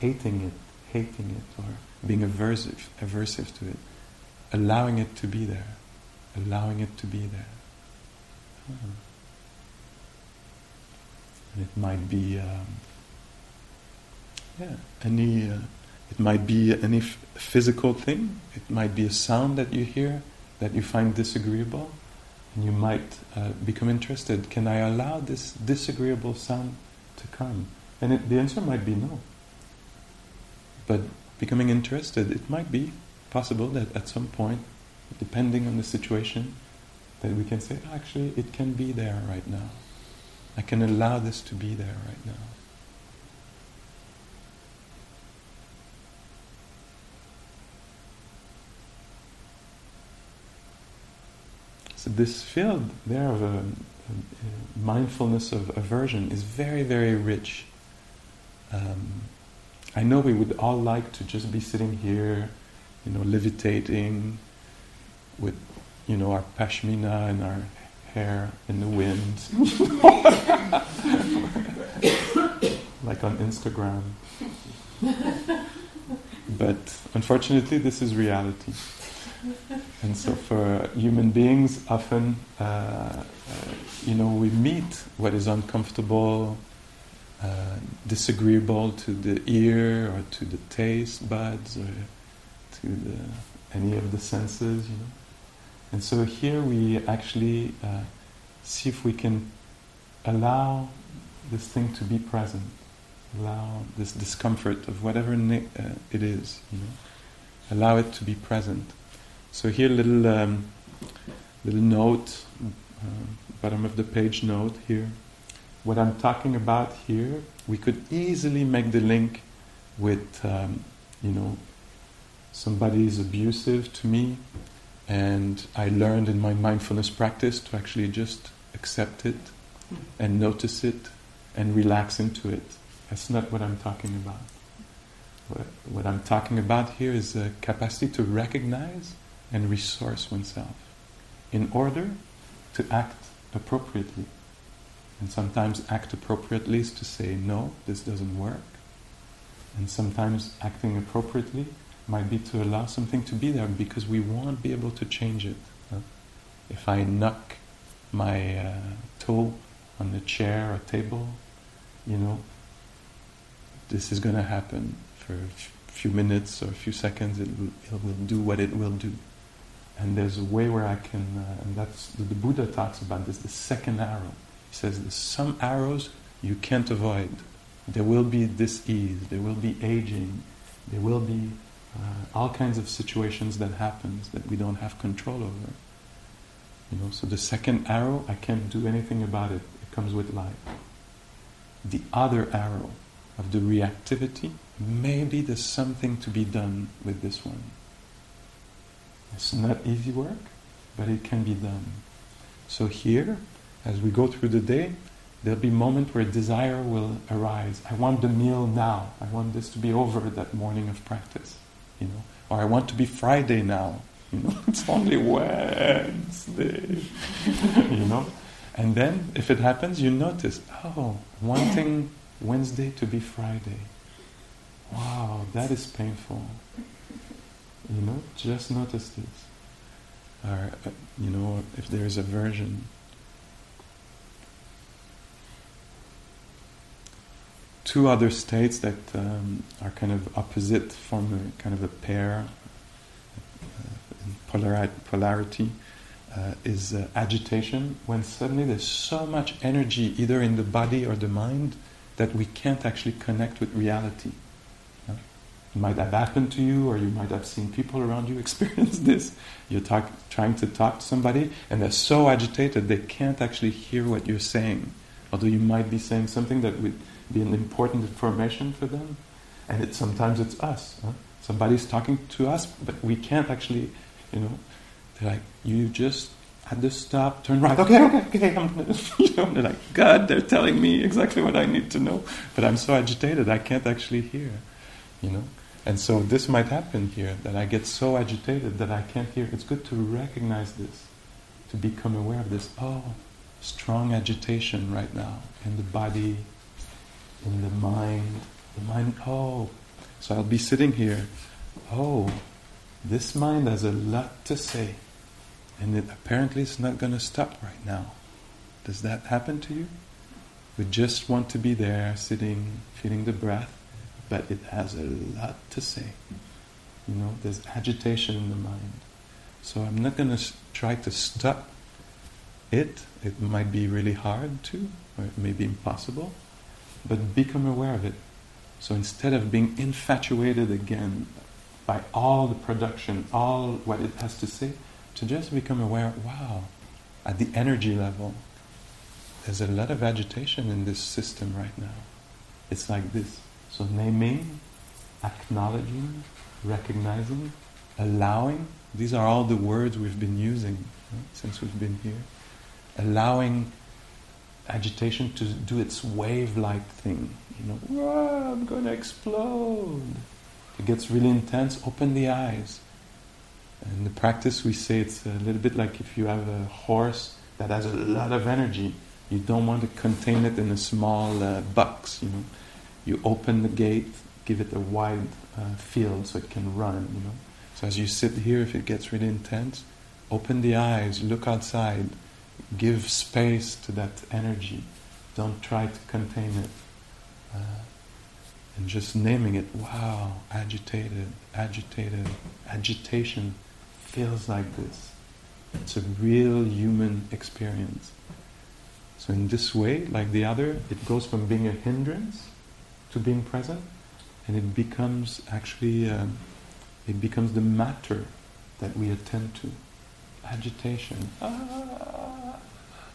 [0.01, 0.53] hating it,
[0.93, 1.65] hating it, or
[2.07, 3.79] being aversive, aversive to it?
[4.53, 5.77] Allowing it to be there,
[6.37, 7.47] allowing it to be there.
[8.67, 8.91] Hmm.
[11.61, 12.67] It might be um,
[14.59, 15.51] yeah, any.
[15.51, 15.59] Uh,
[16.11, 18.41] it might be any f- physical thing.
[18.55, 20.23] It might be a sound that you hear
[20.61, 21.91] that you find disagreeable,
[22.55, 24.51] and you might uh, become interested.
[24.51, 26.77] Can I allow this disagreeable sound
[27.17, 27.67] to come?
[28.01, 29.21] And it, the answer might be no.
[30.87, 31.01] But
[31.39, 32.93] becoming interested, it might be
[33.31, 34.61] possible that at some point,
[35.19, 36.55] depending on the situation,
[37.21, 39.71] that we can say, actually, it can be there right now.
[40.57, 42.33] I can allow this to be there right now.
[51.97, 57.65] So this field there of a, a, a mindfulness of aversion is very, very rich.
[58.73, 59.23] Um,
[59.95, 62.51] I know we would all like to just be sitting here,
[63.07, 64.39] you know, levitating
[65.39, 65.55] with,
[66.09, 67.63] you know, our pashmina and our
[68.15, 69.43] hair in the wind,
[73.05, 74.03] like on Instagram.
[76.59, 76.77] But
[77.15, 78.73] unfortunately, this is reality.
[80.03, 83.25] And so, for human beings, often, uh, uh,
[84.05, 86.57] you know, we meet what is uncomfortable,
[87.43, 91.89] uh, disagreeable to the ear or to the taste buds or
[92.81, 93.17] to the,
[93.75, 95.07] any of the senses, you know.
[95.93, 98.01] And so here we actually uh,
[98.63, 99.51] see if we can
[100.25, 100.89] allow
[101.51, 102.63] this thing to be present.
[103.39, 106.93] Allow this discomfort of whatever uh, it is, you know.
[107.71, 108.91] Allow it to be present.
[109.53, 110.65] So here, little um,
[111.65, 113.07] little note, uh,
[113.61, 115.11] bottom of the page note here.
[115.85, 119.43] What I'm talking about here, we could easily make the link
[119.99, 120.85] with, um,
[121.23, 121.57] you know,
[122.53, 124.37] somebody is abusive to me,
[125.09, 129.37] and I learned in my mindfulness practice to actually just accept it
[130.19, 131.09] and notice it
[131.57, 132.63] and relax into it.
[133.11, 134.41] That's not what I'm talking about.
[135.49, 139.15] What, what I'm talking about here is the capacity to recognize
[139.53, 140.75] and resource oneself
[141.51, 142.11] in order
[142.75, 144.25] to act appropriately.
[145.21, 148.63] And sometimes act appropriately is to say, no, this doesn't work.
[149.77, 151.67] And sometimes acting appropriately
[152.09, 155.47] might be to allow something to be there because we won't be able to change
[155.47, 155.57] it.
[155.91, 155.99] Huh?
[156.69, 157.57] If I knock
[158.13, 158.75] my uh,
[159.19, 159.55] toe
[160.01, 161.29] on the chair or table,
[162.07, 162.41] you know,
[163.89, 167.39] this is going to happen for a few minutes or a few seconds.
[167.39, 169.13] It will, it will do what it will do.
[169.99, 173.27] And there's a way where I can, uh, and that's the, the Buddha talks about
[173.27, 174.33] this, the second arrow.
[174.71, 176.09] He says there's some arrows
[176.43, 177.31] you can't avoid.
[177.87, 180.43] There will be dis-ease, there will be aging,
[180.89, 181.51] there will be
[181.97, 185.73] uh, all kinds of situations that happens that we don't have control over.
[186.91, 189.63] You know, so the second arrow, I can't do anything about it.
[189.83, 190.55] It comes with life.
[191.85, 192.91] The other arrow
[193.39, 197.63] of the reactivity, maybe there's something to be done with this one.
[199.35, 200.45] It's not easy work,
[200.97, 201.85] but it can be done.
[202.69, 203.39] So here,
[203.85, 204.93] as we go through the day,
[205.43, 207.81] there'll be moments where desire will arise.
[207.91, 209.13] I want the meal now.
[209.21, 211.57] I want this to be over that morning of practice,
[212.03, 212.23] you know.
[212.51, 214.03] Or I want to be Friday now.
[214.33, 217.03] You know, it's only Wednesday.
[217.77, 218.27] you know.
[218.75, 222.11] And then if it happens, you notice, oh, wanting
[222.41, 223.81] Wednesday to be Friday.
[224.91, 226.45] Wow, that is painful.
[227.89, 229.45] You know, just notice this.
[230.45, 232.89] Or, uh, you know, if there is aversion.
[237.93, 242.47] Two other states that um, are kind of opposite, form a kind of a pair,
[243.63, 245.71] uh, in polarity,
[246.35, 251.15] uh, is uh, agitation, when suddenly there's so much energy either in the body or
[251.15, 251.77] the mind
[252.17, 254.31] that we can't actually connect with reality.
[255.07, 259.01] It might have happened to you, or you might have seen people around you experience
[259.01, 259.37] this.
[259.69, 264.09] You're talk, trying to talk to somebody, and they're so agitated they can't actually hear
[264.09, 264.95] what you're saying.
[265.31, 266.99] Although you might be saying something that would
[267.33, 269.17] be an important information for them,
[269.69, 271.01] and it, sometimes it's us.
[271.05, 271.13] Huh?
[271.41, 273.91] Somebody's talking to us, but we can't actually,
[274.33, 274.59] you know.
[275.19, 276.31] They're like, you just
[276.65, 277.79] had to stop, turn right.
[277.79, 278.57] Okay, okay, okay.
[278.57, 281.99] I'm gonna, you know, they're like, God, they're telling me exactly what I need to
[281.99, 284.51] know, but I'm so agitated I can't actually hear.
[285.21, 285.45] You know.
[285.85, 289.49] And so this might happen here, that I get so agitated that I can't hear.
[289.53, 291.07] It's good to recognize this,
[291.71, 292.71] to become aware of this.
[292.81, 293.03] Oh,
[293.61, 296.37] strong agitation right now in the body,
[297.45, 298.41] in the mind.
[298.77, 299.71] The mind, oh.
[300.21, 301.27] So I'll be sitting here.
[301.91, 302.33] Oh,
[303.05, 304.95] this mind has a lot to say.
[305.81, 308.13] And it apparently it's not going to stop right now.
[308.85, 309.89] Does that happen to you?
[310.79, 313.79] We just want to be there, sitting, feeling the breath
[314.33, 316.07] but it has a lot to say.
[317.07, 318.93] You know, there's agitation in the mind.
[319.61, 321.69] So I'm not going to try to stop
[322.71, 323.05] it.
[323.23, 326.33] It might be really hard to, or it may be impossible,
[327.07, 328.15] but become aware of it.
[328.81, 331.27] So instead of being infatuated again
[331.87, 334.73] by all the production, all what it has to say,
[335.15, 336.65] to just become aware, wow,
[337.25, 338.35] at the energy level,
[339.45, 341.95] there's a lot of agitation in this system right now.
[342.71, 343.41] It's like this.
[343.71, 344.61] So naming,
[345.25, 346.25] acknowledging,
[346.65, 347.53] recognizing,
[347.99, 352.23] allowing, these are all the words we've been using right, since we've been here.
[352.99, 353.73] Allowing
[354.69, 357.35] agitation to do its wave-like thing.
[357.59, 360.03] You know, I'm going to explode.
[360.79, 362.81] It gets really intense, open the eyes.
[363.85, 367.37] In the practice, we say it's a little bit like if you have a horse
[367.59, 368.95] that has a lot of energy,
[369.31, 372.45] you don't want to contain it in a small uh, box, you know
[373.05, 374.07] you open the gate,
[374.45, 377.35] give it a wide uh, field so it can run, you know.
[377.75, 379.85] So as you sit here, if it gets really intense,
[380.31, 382.11] open the eyes, look outside,
[382.77, 384.85] give space to that energy.
[385.35, 386.71] Don't try to contain it.
[387.55, 387.59] Uh,
[388.77, 392.27] and just naming it, wow, agitated, agitated,
[392.69, 393.55] agitation
[394.01, 395.13] feels like this.
[395.75, 398.13] It's a real human experience.
[399.19, 402.49] So in this way, like the other, it goes from being a hindrance
[403.13, 403.81] to being present,
[404.49, 406.39] and it becomes actually, um,
[407.07, 408.25] it becomes the matter
[408.81, 409.71] that we attend to.
[410.45, 412.22] Agitation, ah,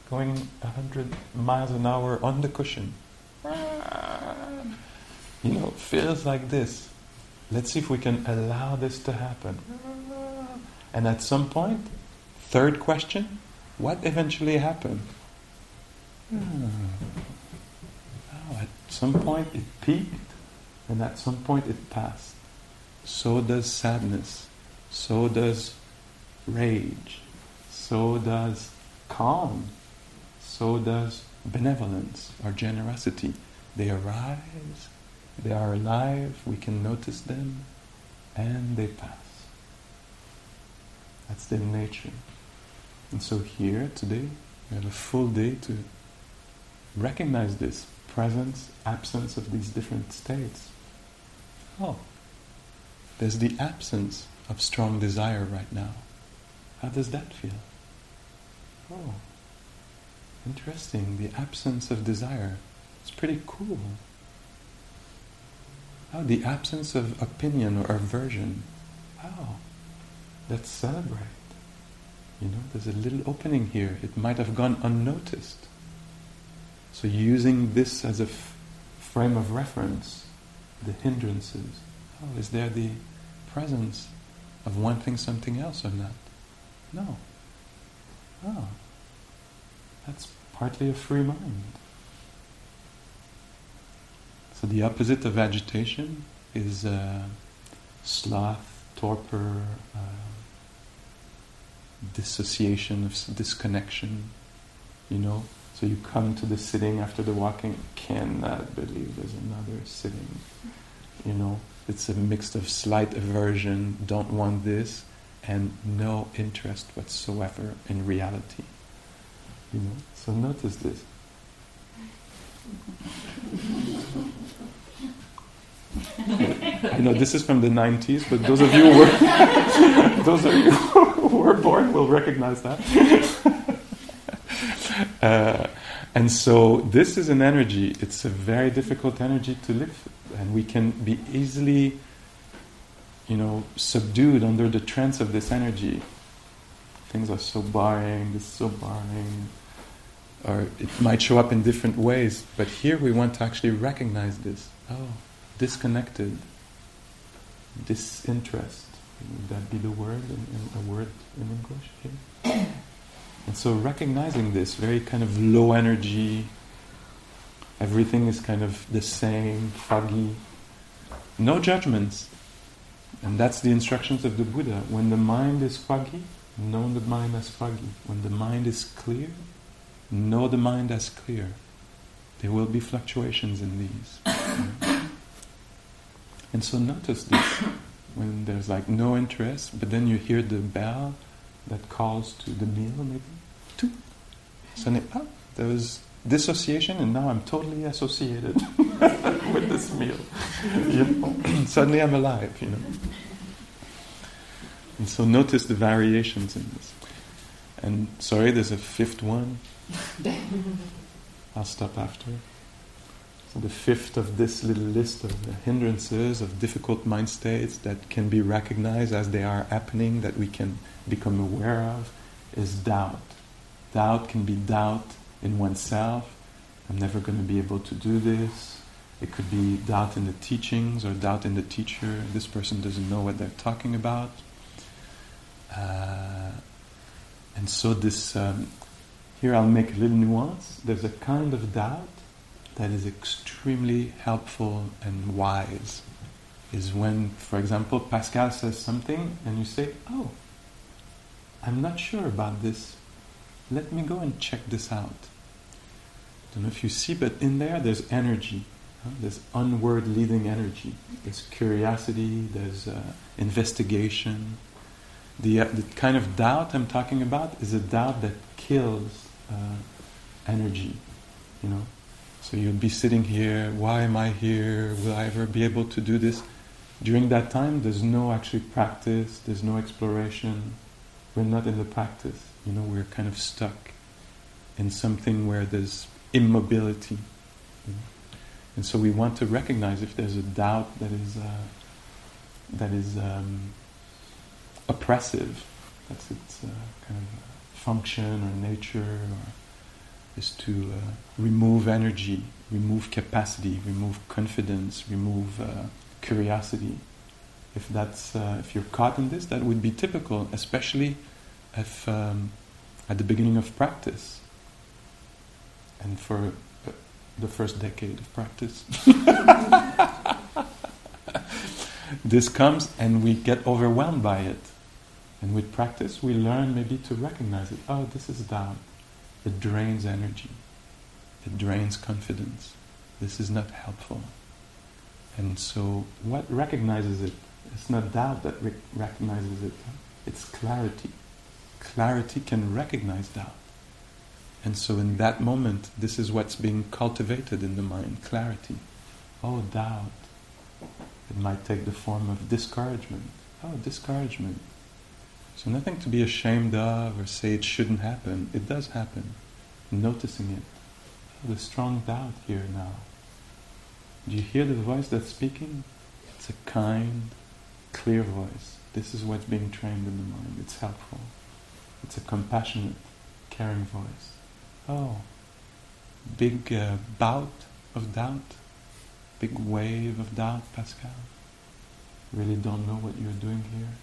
[0.10, 2.94] going hundred miles an hour on the cushion.
[3.46, 4.36] Ah,
[5.44, 6.90] you know, feels like this.
[7.52, 9.60] Let's see if we can allow this to happen.
[10.94, 11.88] And at some point,
[12.50, 13.40] third question,
[13.78, 15.02] what eventually happened?
[16.30, 16.68] Hmm.
[18.34, 20.32] Oh, at some point it peaked,
[20.90, 22.36] and at some point it passed.
[23.06, 24.48] So does sadness.
[24.90, 25.74] So does
[26.48, 27.20] rage.
[27.70, 28.72] So does
[29.08, 29.70] calm.
[30.58, 33.34] So does benevolence or generosity.
[33.76, 34.90] They arise,
[35.38, 37.66] they are alive, we can notice them,
[38.36, 39.46] and they pass.
[41.30, 42.10] That's their nature.
[43.12, 44.30] And so here, today,
[44.72, 45.78] we have a full day to
[46.96, 50.70] recognize this presence, absence of these different states.
[51.80, 51.98] Oh,
[53.20, 55.92] there's the absence of strong desire right now.
[56.82, 57.60] How does that feel?
[58.92, 59.14] Oh,
[60.48, 61.18] interesting.
[61.18, 62.58] The absence of desire.
[63.02, 63.80] It's pretty cool.
[66.14, 68.64] Oh, the absence of opinion or aversion.
[69.22, 69.56] Wow,
[70.50, 71.28] let's celebrate.
[72.42, 73.98] You know, there's a little opening here.
[74.02, 75.68] It might have gone unnoticed.
[76.94, 78.56] So using this as a f-
[79.00, 80.26] frame of reference,
[80.86, 81.80] the hindrances.
[82.24, 82.90] Oh, is there the
[83.52, 84.08] presence
[84.66, 86.12] of wanting something else or not?
[86.94, 87.18] No.
[88.46, 88.68] Oh,
[90.06, 90.28] that's
[90.58, 91.64] partly a free mind.
[94.56, 96.24] So the opposite of agitation
[96.56, 97.24] is uh,
[98.04, 99.62] sloth, torpor,
[99.96, 100.00] uh,
[102.14, 104.32] dissociation, of disconnection.
[105.10, 105.44] You know,
[105.76, 110.40] so you come to the sitting after the walking, cannot believe there's another sitting.
[111.24, 115.06] You know, it's a mix of slight aversion, don't want this,
[115.48, 118.64] and no interest whatsoever in reality.
[119.74, 121.04] You know, so notice this.
[126.28, 129.06] you know this is from the 90s, but those of you who were,
[130.24, 132.80] those of you who were born will recognize that.
[135.22, 135.68] uh,
[136.16, 137.96] and so this is an energy.
[138.00, 142.00] It's a very difficult energy to live, and we can be easily,
[143.28, 146.02] you know, subdued under the trance of this energy.
[147.10, 148.34] Things are so boring.
[148.34, 149.50] This is so boring.
[150.44, 154.38] Or it might show up in different ways, but here we want to actually recognize
[154.40, 154.70] this.
[154.90, 155.10] Oh,
[155.58, 156.38] disconnected,
[157.86, 158.86] disinterest.
[159.20, 162.68] Would that be the word in, in a word in English here?
[163.48, 166.48] And so recognizing this very kind of low energy,
[167.80, 170.36] everything is kind of the same, foggy,
[171.40, 172.28] no judgments.
[173.24, 174.82] And that's the instructions of the Buddha.
[174.90, 176.24] When the mind is foggy,
[176.58, 177.90] know the mind as foggy.
[178.06, 179.30] When the mind is clear,
[180.12, 181.54] know the mind as clear.
[182.40, 184.20] There will be fluctuations in these.
[186.54, 187.46] And so notice this
[188.16, 191.14] when there's like no interest, but then you hear the bell
[191.68, 193.94] that calls to the meal, maybe.
[194.76, 200.18] Suddenly, oh, there was dissociation, and now I'm totally associated with this meal.
[200.88, 201.36] You know?
[201.66, 202.78] Suddenly I'm alive, you know.
[204.98, 206.94] And so notice the variations in this.
[207.82, 209.60] And sorry, there's a fifth one.
[211.56, 212.32] I'll stop after.
[213.54, 218.10] So the fifth of this little list of the hindrances of difficult mind states that
[218.10, 222.12] can be recognized as they are happening, that we can become aware of,
[222.56, 223.22] is doubt.
[223.94, 225.08] Doubt can be doubt
[225.42, 226.36] in oneself.
[226.90, 228.82] I'm never going to be able to do this.
[229.22, 232.24] It could be doubt in the teachings or doubt in the teacher.
[232.34, 234.32] This person doesn't know what they're talking about.
[235.76, 236.52] Uh,
[237.56, 238.68] and so this, um,
[239.42, 240.80] here I'll make a little nuance.
[240.84, 242.08] There's a kind of doubt
[242.76, 246.02] that is extremely helpful and wise
[246.74, 250.32] is when, for example, Pascal says something and you say, Oh,
[251.64, 252.96] I'm not sure about this.
[253.72, 255.16] Let me go and check this out.
[256.52, 258.64] I don't know if you see, but in there there's energy.
[259.04, 259.12] Huh?
[259.22, 260.96] There's onward leading energy.
[261.24, 263.02] There's curiosity, there's uh,
[263.38, 264.58] investigation.
[265.40, 269.76] The, uh, the kind of doubt I'm talking about is a doubt that kills uh,
[270.48, 270.98] energy,
[271.62, 271.84] you know.
[272.42, 274.96] So you'll be sitting here, why am I here?
[275.04, 276.42] Will I ever be able to do this?
[277.04, 280.74] During that time, there's no actually practice, there's no exploration.
[281.36, 283.92] We're not in the practice, you know, we're kind of stuck.
[284.78, 287.18] in something where there's immobility.
[288.76, 291.50] And so we want to recognize if there's a doubt that is uh,
[292.74, 293.74] that is um,
[294.88, 295.66] oppressive,
[296.10, 296.68] that's its uh,
[297.08, 299.38] kind of function or nature, or
[300.38, 305.84] is to uh, remove energy, remove capacity, remove confidence, remove uh,
[306.22, 306.98] curiosity.
[307.76, 311.16] If that's uh, if you're caught in this, that would be typical, especially
[311.76, 312.52] if um,
[313.10, 314.42] at the beginning of practice
[316.02, 316.54] and for
[316.88, 316.92] uh,
[317.38, 318.84] the first decade of practice.
[322.26, 324.60] this comes and we get overwhelmed by it.
[325.42, 327.80] And with practice, we learn maybe to recognize it.
[327.88, 328.78] Oh, this is doubt.
[329.46, 330.50] It drains energy.
[331.46, 332.74] It drains confidence.
[333.22, 334.22] This is not helpful.
[335.38, 337.34] And so, what recognizes it?
[337.74, 339.74] It's not doubt that re- recognizes it,
[340.26, 341.12] it's clarity.
[341.80, 343.54] Clarity can recognize doubt.
[344.66, 348.78] And so, in that moment, this is what's being cultivated in the mind clarity.
[349.44, 350.12] Oh, doubt.
[351.30, 353.30] It might take the form of discouragement.
[353.64, 354.60] Oh, discouragement.
[355.58, 358.52] So, nothing to be ashamed of or say it shouldn't happen.
[358.54, 359.34] It does happen.
[359.92, 360.62] Noticing it.
[361.50, 362.92] The strong doubt here now.
[364.30, 365.84] Do you hear the voice that's speaking?
[366.36, 367.32] It's a kind,
[367.92, 368.78] clear voice.
[368.94, 370.58] This is what's being trained in the mind.
[370.60, 371.20] It's helpful.
[372.04, 372.96] It's a compassionate,
[373.50, 374.34] caring voice.
[374.88, 375.22] Oh,
[376.38, 377.66] big uh, bout
[377.96, 378.56] of doubt,
[379.40, 381.12] big wave of doubt, Pascal.
[382.32, 383.96] Really don't know what you're doing here.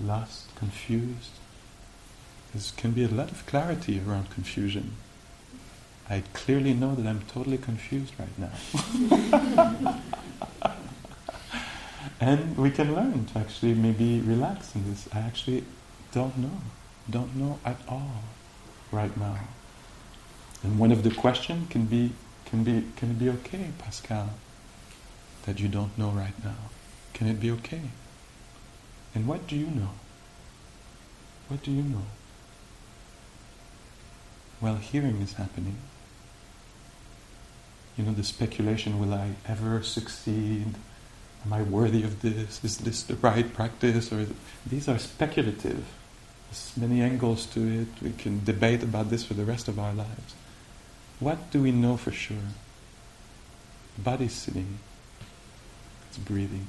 [0.00, 1.30] Lost, confused.
[2.52, 4.92] There can be a lot of clarity around confusion.
[6.08, 10.02] I clearly know that I'm totally confused right now.
[12.20, 15.08] and we can learn to actually maybe relax in this.
[15.12, 15.64] I actually
[16.12, 16.58] don't know,
[17.08, 18.22] don't know at all
[18.92, 19.38] right now.
[20.62, 22.12] And one of the questions can be,
[22.46, 24.30] can be, can it be okay, Pascal,
[25.46, 26.70] that you don't know right now?
[27.14, 27.82] Can it be okay?
[29.14, 29.90] And what do you know?
[31.48, 32.02] What do you know?
[34.60, 35.76] Well, hearing is happening.
[37.96, 40.74] You know, the speculation, will I ever succeed?
[41.44, 42.64] Am I worthy of this?
[42.64, 44.10] Is this the right practice?
[44.12, 44.26] Or
[44.66, 45.84] these are speculative.
[46.48, 47.88] There's many angles to it.
[48.02, 50.34] We can debate about this for the rest of our lives.
[51.20, 52.48] What do we know for sure?
[53.96, 54.78] The body's sitting.
[56.08, 56.66] It's breathing.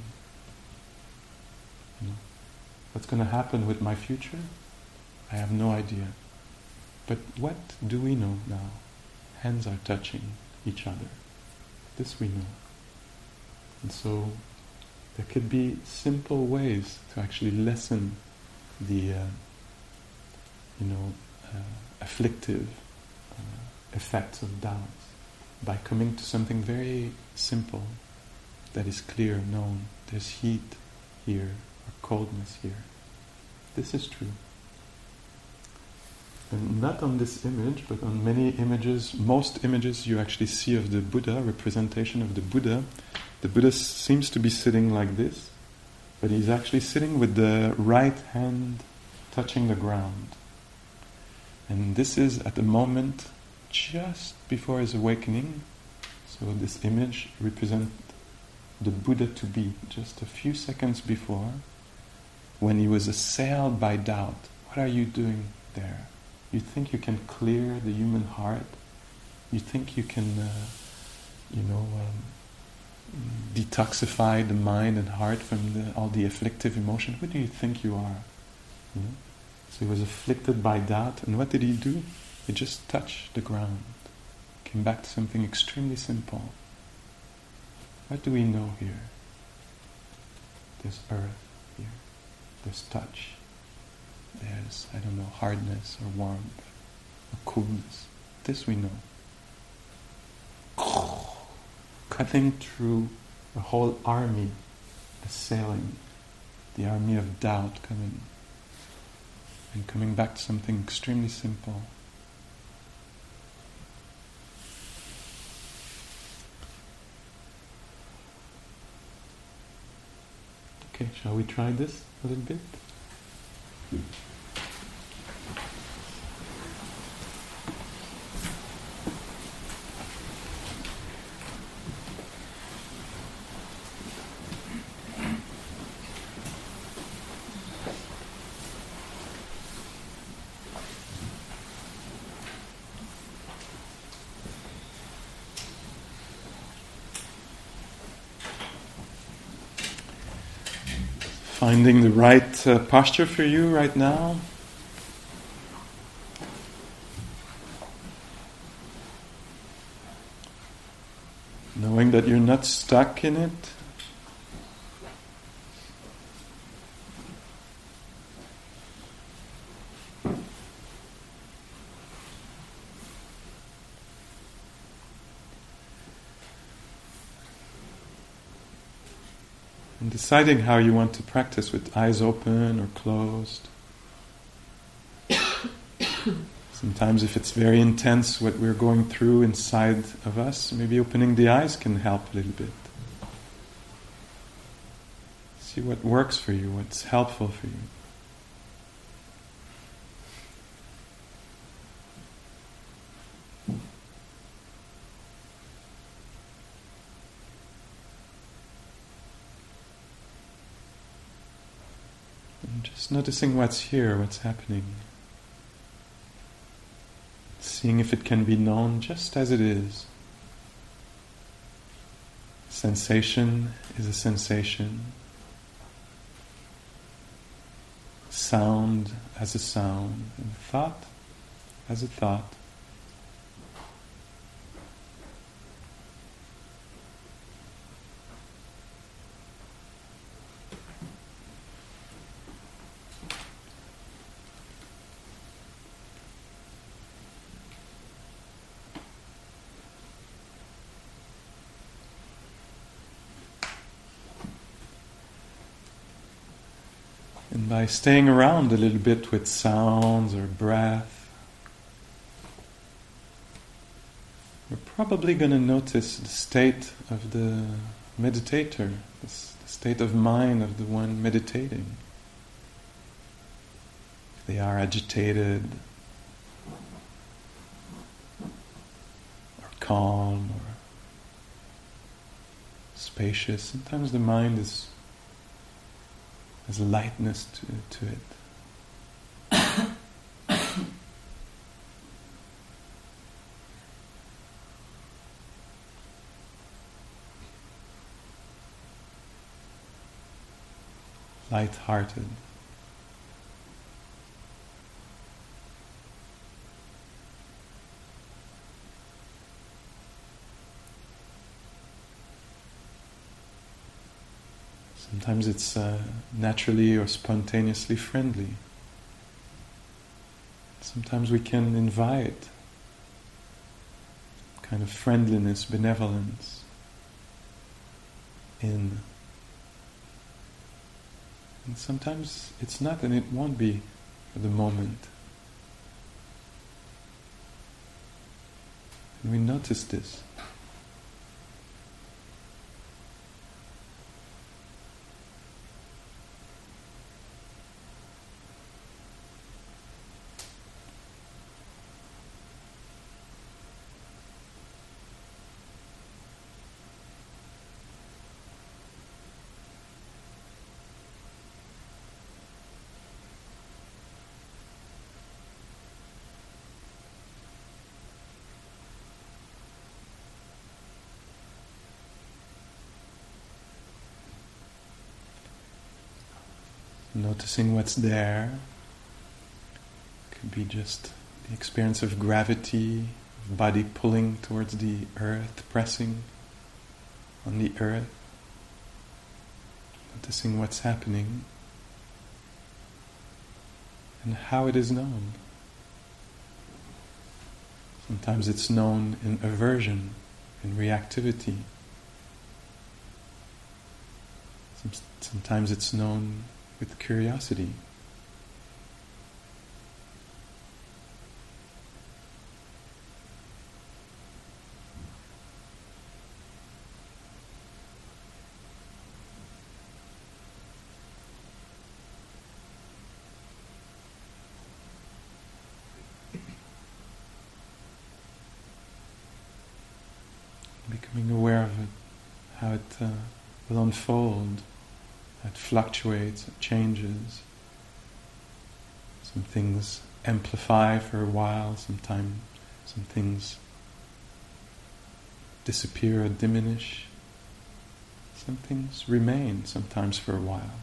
[2.02, 2.14] You know?
[2.96, 4.40] What's going to happen with my future?
[5.30, 6.08] I have no idea.
[7.08, 8.70] But what do we know now?
[9.42, 10.22] Hands are touching
[10.66, 11.10] each other.
[11.98, 12.48] This we know.
[13.84, 14.32] And so
[15.18, 18.16] there could be simple ways to actually lessen
[18.80, 19.26] the, uh,
[20.80, 21.12] you know,
[21.54, 21.58] uh,
[22.00, 22.66] afflictive
[23.34, 23.42] uh,
[23.92, 24.96] effects of doubt
[25.62, 27.84] by coming to something very simple
[28.72, 29.82] that is clear, known.
[30.08, 30.78] There's heat
[31.26, 31.56] here
[32.06, 32.84] coldness here.
[33.76, 34.28] This is true.
[36.52, 40.92] And not on this image, but on many images, most images you actually see of
[40.92, 42.84] the Buddha, representation of the Buddha,
[43.42, 45.50] the Buddha seems to be sitting like this,
[46.22, 48.84] but he's actually sitting with the right hand
[49.32, 50.28] touching the ground.
[51.68, 53.30] And this is at the moment
[53.72, 55.64] just before his awakening.
[56.28, 57.92] So this image represents
[58.80, 61.54] the Buddha to be just a few seconds before
[62.60, 64.48] when he was assailed by doubt.
[64.68, 66.08] What are you doing there?
[66.52, 68.66] You think you can clear the human heart?
[69.52, 70.50] You think you can, uh,
[71.52, 72.24] you know, um,
[73.54, 77.16] detoxify the mind and heart from the, all the afflictive emotion?
[77.16, 78.18] Who do you think you are?
[78.96, 79.10] You know?
[79.72, 82.04] So he was afflicted by doubt, and what did he do?
[82.48, 83.80] He just touched the ground.
[84.64, 86.54] Came back to something extremely simple.
[88.08, 89.02] What do we know here?
[90.84, 91.38] This earth
[91.78, 91.88] here.
[92.66, 93.30] There's touch.
[94.42, 96.62] There's, I don't know, hardness or warmth
[97.32, 98.08] or coolness.
[98.44, 98.90] This we know.
[102.10, 103.10] Cutting through
[103.54, 104.52] the whole army
[105.26, 105.96] assailing,
[106.76, 108.22] the army of doubt coming,
[109.74, 111.84] and coming back to something extremely simple.
[120.96, 122.58] Okay, shall we try this a little bit?
[151.86, 154.38] Finding the right uh, posture for you right now.
[161.76, 163.52] Knowing that you're not stuck in it.
[180.00, 183.68] And deciding how you want to practice with eyes open or closed.
[186.74, 191.48] Sometimes, if it's very intense what we're going through inside of us, maybe opening the
[191.48, 192.72] eyes can help a little bit.
[195.60, 197.74] See what works for you, what's helpful for you.
[212.68, 214.84] And just noticing what's here, what's happening.
[217.60, 220.08] Seeing if it can be known just as it is.
[222.68, 225.02] Sensation is a sensation.
[228.32, 230.32] Sound as a sound.
[230.40, 231.04] And thought
[231.88, 232.56] as a thought.
[257.56, 261.30] And by staying around a little bit with sounds or breath,
[264.72, 267.64] we're probably going to notice the state of the
[268.20, 269.28] meditator, the
[269.68, 271.86] state of mind of the one meditating.
[274.40, 275.70] If they are agitated,
[279.62, 280.74] or calm, or
[282.96, 284.88] spacious, sometimes the mind is
[286.68, 287.66] there's lightness to,
[288.00, 288.18] to it.
[301.52, 302.26] Light-hearted.
[315.26, 315.98] Sometimes it's uh,
[316.38, 318.50] naturally or spontaneously friendly.
[320.82, 322.48] Sometimes we can invite
[324.62, 326.64] kind of friendliness, benevolence
[328.62, 329.00] in.
[331.66, 333.82] And sometimes it's not and it won't be
[334.36, 335.08] at the moment.
[339.24, 340.22] And we notice this.
[377.46, 378.58] Noticing what's there.
[380.32, 381.12] Could be just
[381.48, 383.10] the experience of gravity,
[383.48, 386.24] body pulling towards the earth, pressing
[387.46, 388.10] on the earth.
[390.16, 391.46] Noticing what's happening
[394.24, 395.34] and how it is known.
[398.08, 400.16] Sometimes it's known in aversion,
[400.64, 401.58] in reactivity.
[405.22, 406.46] Sometimes it's known
[406.80, 407.70] with curiosity.
[430.90, 431.88] Becoming aware of it,
[432.58, 433.08] how it uh,
[433.70, 434.62] will unfold.
[435.46, 437.42] It fluctuates, it changes.
[439.24, 442.36] Some things amplify for a while, sometimes
[442.86, 443.58] some things
[445.66, 447.06] disappear or diminish.
[448.36, 450.80] Some things remain sometimes for a while.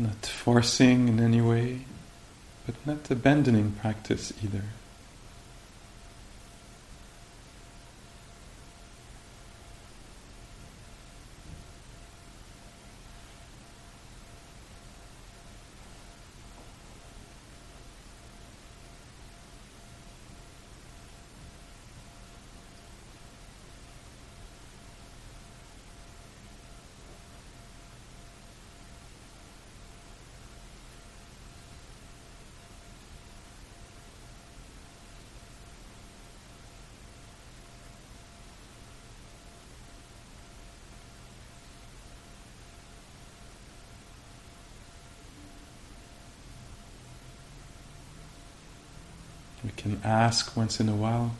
[0.00, 1.80] Not forcing in any way,
[2.64, 4.62] but not abandoning practice either.
[49.62, 51.32] We can ask once in a while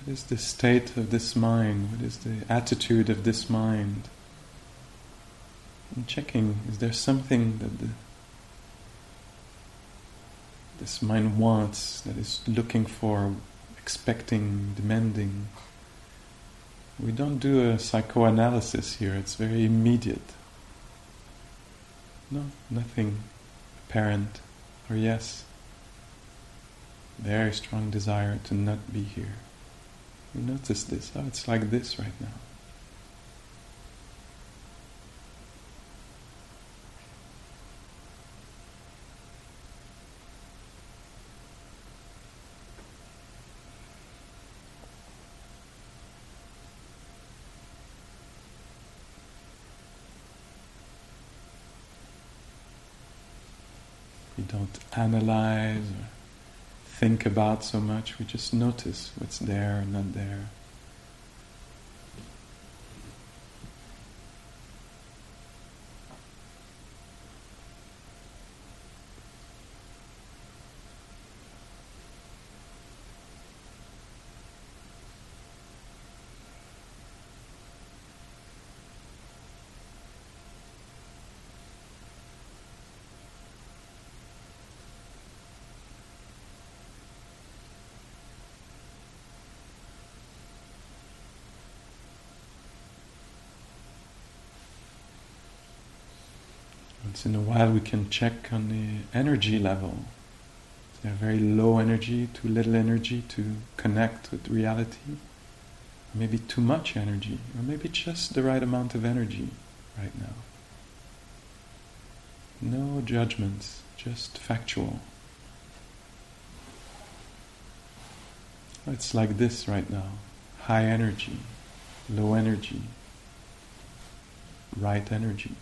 [0.00, 1.92] what is the state of this mind?
[1.92, 4.08] What is the attitude of this mind?
[5.94, 7.88] And checking, is there something that the,
[10.78, 13.34] this mind wants, that is looking for,
[13.76, 15.48] expecting, demanding?
[16.98, 20.32] We don't do a psychoanalysis here, it's very immediate.
[22.30, 23.18] No, nothing
[23.86, 24.40] apparent
[24.88, 25.44] or yes
[27.20, 29.34] very strong desire to not be here.
[30.34, 31.12] You notice this.
[31.14, 32.28] Oh, it's like this right now.
[54.48, 55.84] Don't analyze
[57.00, 60.50] think about so much, we just notice what's there and not there.
[97.20, 100.06] Once in a while, we can check on the energy level.
[100.94, 105.18] Is there very low energy, too little energy to connect with reality?
[106.14, 109.48] maybe too much energy, or maybe just the right amount of energy
[109.98, 110.32] right now.
[112.62, 115.00] No judgments, just factual.
[118.86, 120.12] It's like this right now
[120.62, 121.36] high energy,
[122.08, 122.80] low energy,
[124.74, 125.54] right energy.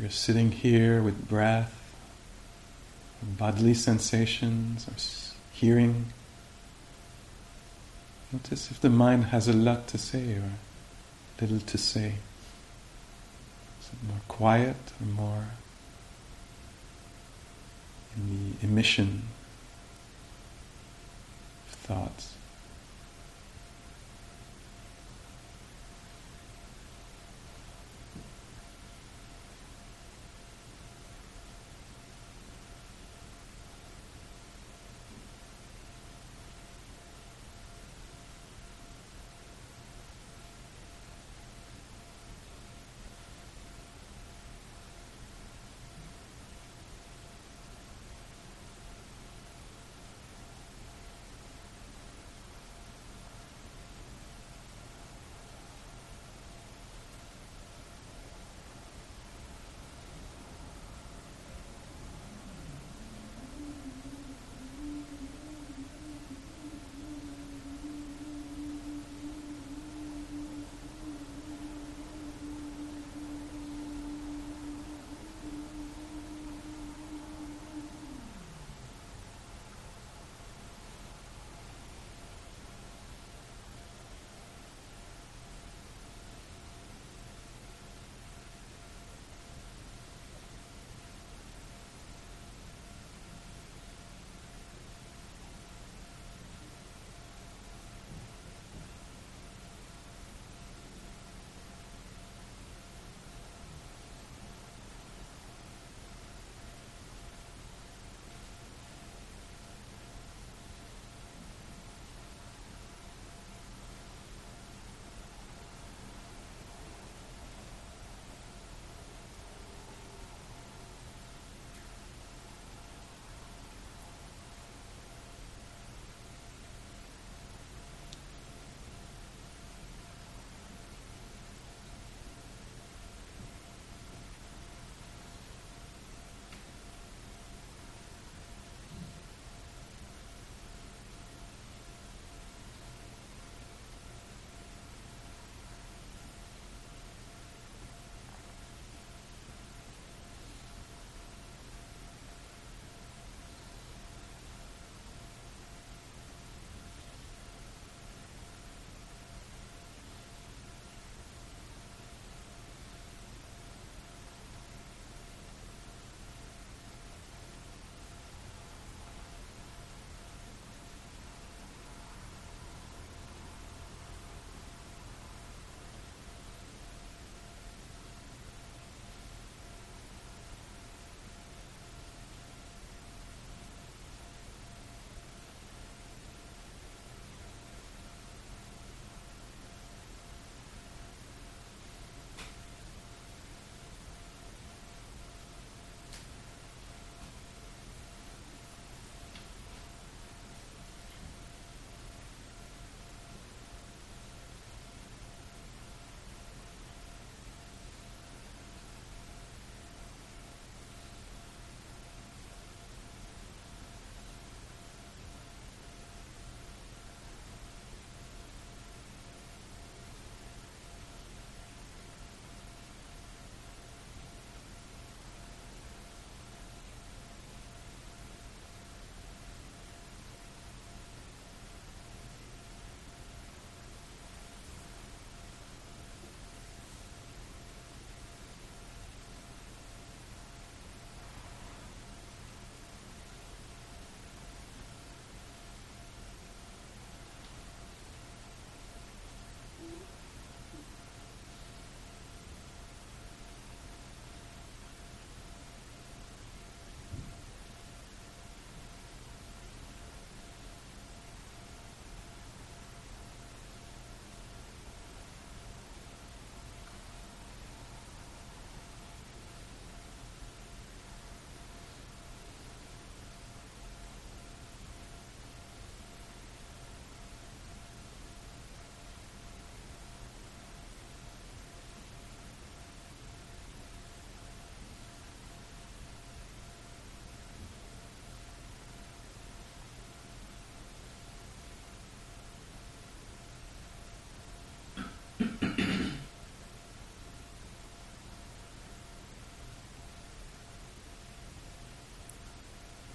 [0.00, 1.76] We're sitting here with breath,
[3.22, 4.94] bodily sensations, or
[5.52, 6.06] hearing.
[8.32, 10.52] Notice if the mind has a lot to say or
[11.38, 12.14] little to say.
[13.80, 15.44] Is it more quiet or more
[18.16, 19.24] in the emission
[21.68, 22.36] of thoughts?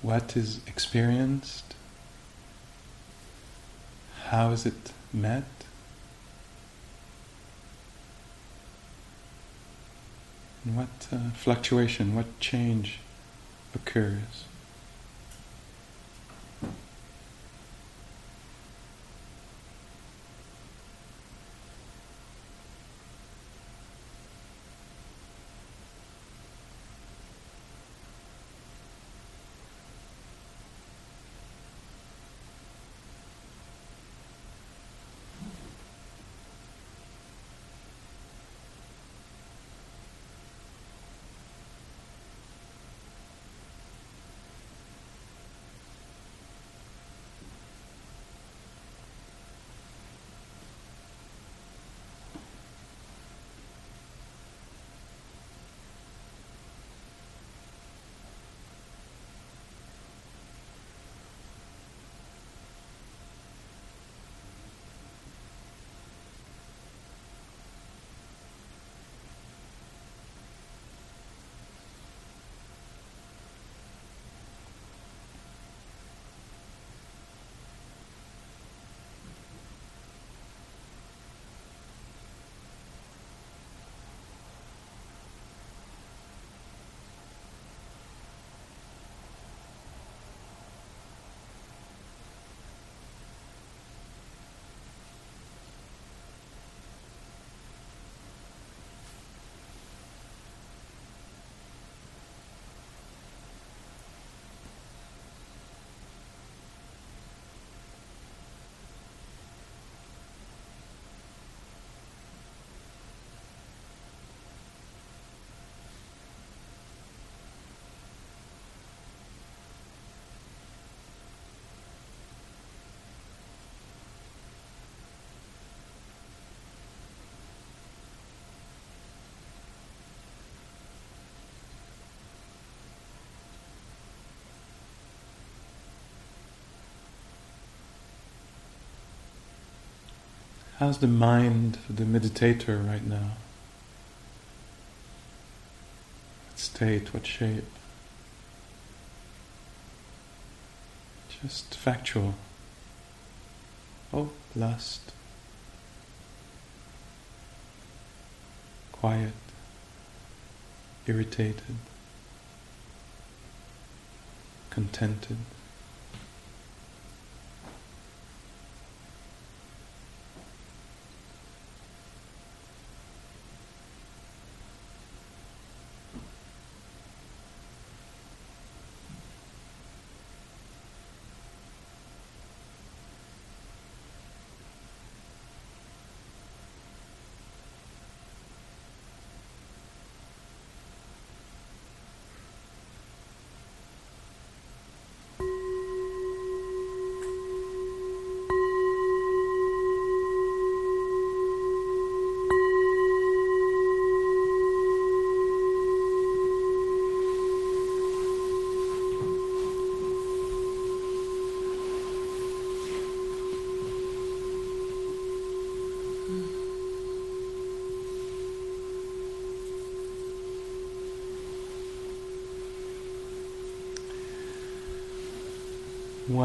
[0.05, 1.73] What is experienced,
[4.25, 5.45] how is it met,
[10.63, 12.99] and what uh, fluctuation, what change
[13.73, 14.45] occurs.
[140.77, 143.37] How's the mind of the meditator right now?
[146.49, 147.63] What state, what shape?
[151.41, 152.33] Just factual.
[154.13, 155.13] Oh, lust.
[158.91, 159.31] Quiet.
[161.07, 161.77] Irritated.
[164.71, 165.37] Contented.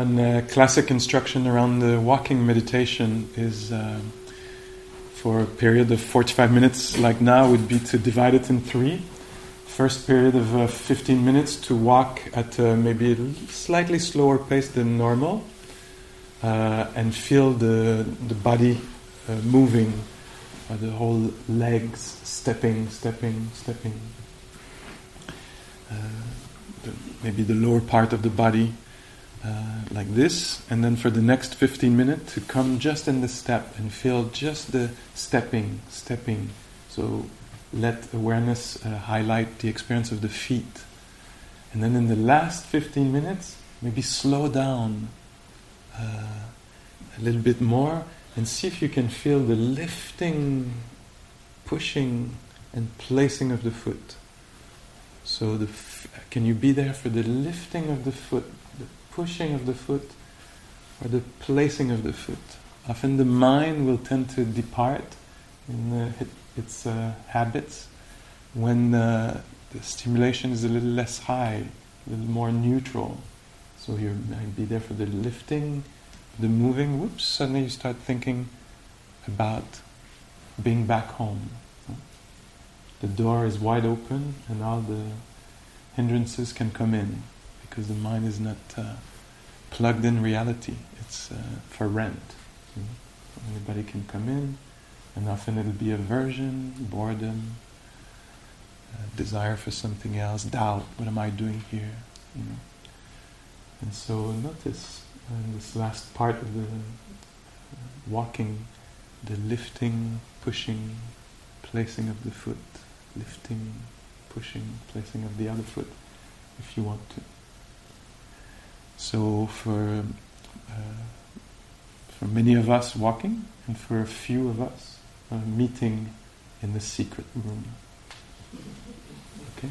[0.01, 4.01] One uh, classic instruction around the walking meditation is uh,
[5.13, 9.03] for a period of 45 minutes, like now, would be to divide it in three.
[9.67, 14.71] First period of uh, 15 minutes to walk at uh, maybe a slightly slower pace
[14.71, 15.45] than normal
[16.43, 18.81] uh, and feel the, the body
[19.29, 19.93] uh, moving,
[20.71, 24.01] the whole legs stepping, stepping, stepping.
[25.91, 26.93] The,
[27.23, 28.73] maybe the lower part of the body
[29.45, 29.70] uh,
[30.01, 33.77] like this, and then for the next 15 minutes to come just in the step
[33.77, 36.49] and feel just the stepping, stepping.
[36.89, 37.27] So
[37.75, 40.85] let awareness uh, highlight the experience of the feet.
[41.75, 45.09] And then in the last 15 minutes, maybe slow down
[45.99, 46.45] uh,
[47.19, 48.05] a little bit more
[48.37, 50.73] and see if you can feel the lifting,
[51.67, 52.37] pushing,
[52.73, 54.15] and placing of the foot.
[55.25, 58.51] So, the f- can you be there for the lifting of the foot,
[59.21, 60.11] pushing of the foot
[61.03, 62.47] or the placing of the foot.
[62.89, 65.05] Often the mind will tend to depart
[65.69, 66.13] in uh,
[66.57, 67.89] its uh, habits
[68.55, 69.43] when uh,
[69.73, 71.65] the stimulation is a little less high,
[72.07, 73.19] a little more neutral.
[73.77, 75.85] So you might be there for the lifting,
[76.39, 76.99] the moving.
[76.99, 77.25] Whoops!
[77.25, 78.49] Suddenly you start thinking
[79.29, 79.81] about
[80.63, 81.51] being back home.
[83.03, 85.03] The door is wide open, and all the
[85.95, 87.23] hindrances can come in
[87.71, 88.95] because the mind is not uh,
[89.71, 90.75] plugged in reality.
[91.01, 91.37] It's uh,
[91.69, 92.35] for rent.
[93.51, 94.59] Anybody can come in,
[95.17, 97.57] and often it'll be aversion, boredom,
[98.93, 100.85] uh, desire for something else, doubt.
[100.97, 101.97] What am I doing here?
[102.37, 102.59] You know.
[103.81, 106.67] And so notice in this last part of the
[108.07, 108.67] walking,
[109.25, 110.97] the lifting, pushing,
[111.63, 112.57] placing of the foot,
[113.17, 113.73] lifting,
[114.29, 115.91] pushing, placing of the other foot,
[116.59, 117.21] if you want to.
[119.01, 120.05] So for
[120.69, 120.73] uh,
[122.19, 124.99] for many of us walking, and for a few of us
[125.33, 126.13] uh, meeting
[126.63, 127.65] in the secret room.
[129.57, 129.71] Okay,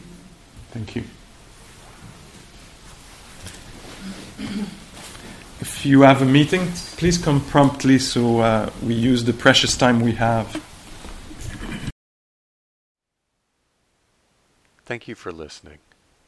[0.71, 1.03] thank you.
[5.61, 9.99] If you have a meeting, please come promptly so uh, we use the precious time
[9.99, 10.47] we have.
[14.85, 15.77] Thank you for listening.